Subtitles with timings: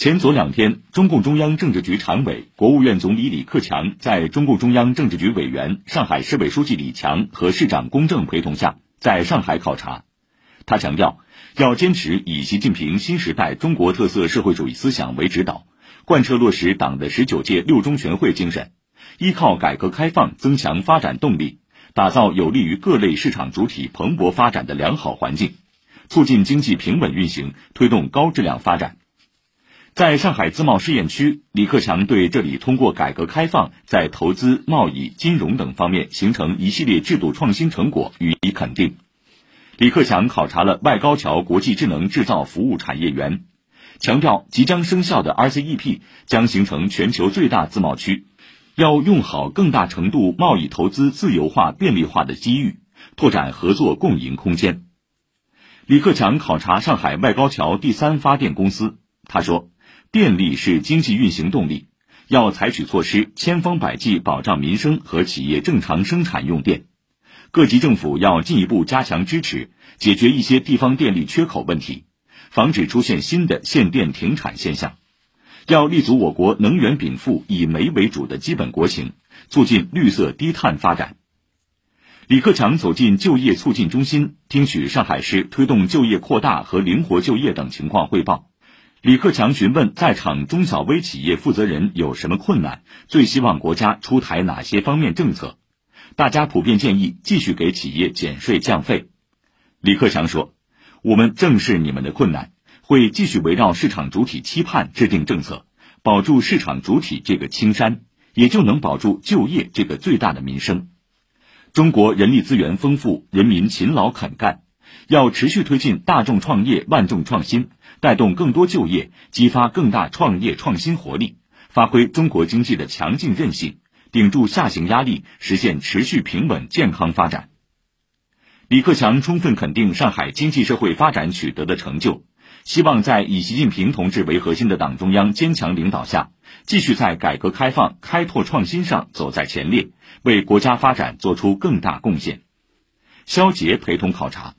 [0.00, 10.04] 前昨两天，中共中央政治局常委、国务院总理李克强在中共中央政治局委员、上海市委书记李强和市长龚正陪同下，在上海考察。
[10.64, 11.18] 他强调，
[11.54, 15.66] 要坚持以习近平新时代中国特色社会主义思想为指导，
[16.06, 18.70] 贯彻落实党的十九届六中全会精神，
[19.18, 21.58] 依靠改革开放增强发展动力，
[21.92, 25.56] 打造有利于各类市场主体蓬勃发展的良好环境，
[26.08, 28.96] 促进经济平稳运行，推动高质量发展。
[30.00, 38.96] 在上海自贸试验区，李克强对这里通过改革开放在投资、贸易、金融等方面形成一系列制度创新成果予以肯定。
[39.76, 43.44] 李克强考察了外高桥国际智能制造服务产业园，
[43.98, 48.24] 强调即将生效的 RCEP 将形成全球最大自贸区，
[48.76, 52.78] 要用好更大程度贸易投资自由化便利化的机遇，
[53.16, 54.84] 拓展合作共赢空间。
[55.84, 59.68] 李克强考察上海外高桥第三发电公司，他说。
[60.12, 61.86] 电力是经济运行动力，
[62.26, 66.86] 要采取措施，千方百计保障民生和企业正常生产用电。
[67.52, 72.06] 各级政府要进一步加强支持，解决一些地方电力缺口问题，
[72.50, 74.96] 防止出现新的限电停产现象。
[75.68, 79.12] 要立足我国能源禀赋以煤为主的基本国情，
[79.48, 81.18] 促进绿色低碳发展。
[82.26, 88.49] 李克强走进就业促进中心，听取上海市推动就业扩大和灵活就业等情况汇报。
[89.02, 95.56] 李克强询问在场中小微企业负责人有什么困难，最希望国家出台哪些方面政策？
[96.16, 99.08] 大家普遍建议继续给企业减税降费。
[99.80, 100.52] 李克强说
[101.00, 105.64] ：“我们正视你们的困难，会继续围绕市场主体期盼制定政策，
[106.02, 108.02] 保住市场主体这个青山，
[108.34, 110.90] 也就能保住就业这个最大的民生。
[111.72, 114.60] 中国人力资源丰富，人民勤劳肯干。”
[115.08, 121.36] 要持续推进大众创业、万众创新，带动更多就业，激发更大创业创新活力，
[121.68, 123.78] 发挥中国经济的强劲韧性，
[124.12, 127.48] 顶住下行压力，实现持续平稳健康发展。
[128.68, 132.24] 李克强充分肯定上海经济社会发展取得的成就，
[132.62, 136.30] 希望在以习近平同志为核心的党中央坚强领导下，
[136.64, 139.88] 继续在改革开放、开拓创新上走在前列，
[140.22, 142.42] 为国家发展做出更大贡献。
[143.26, 144.54] 肖捷陪同考察。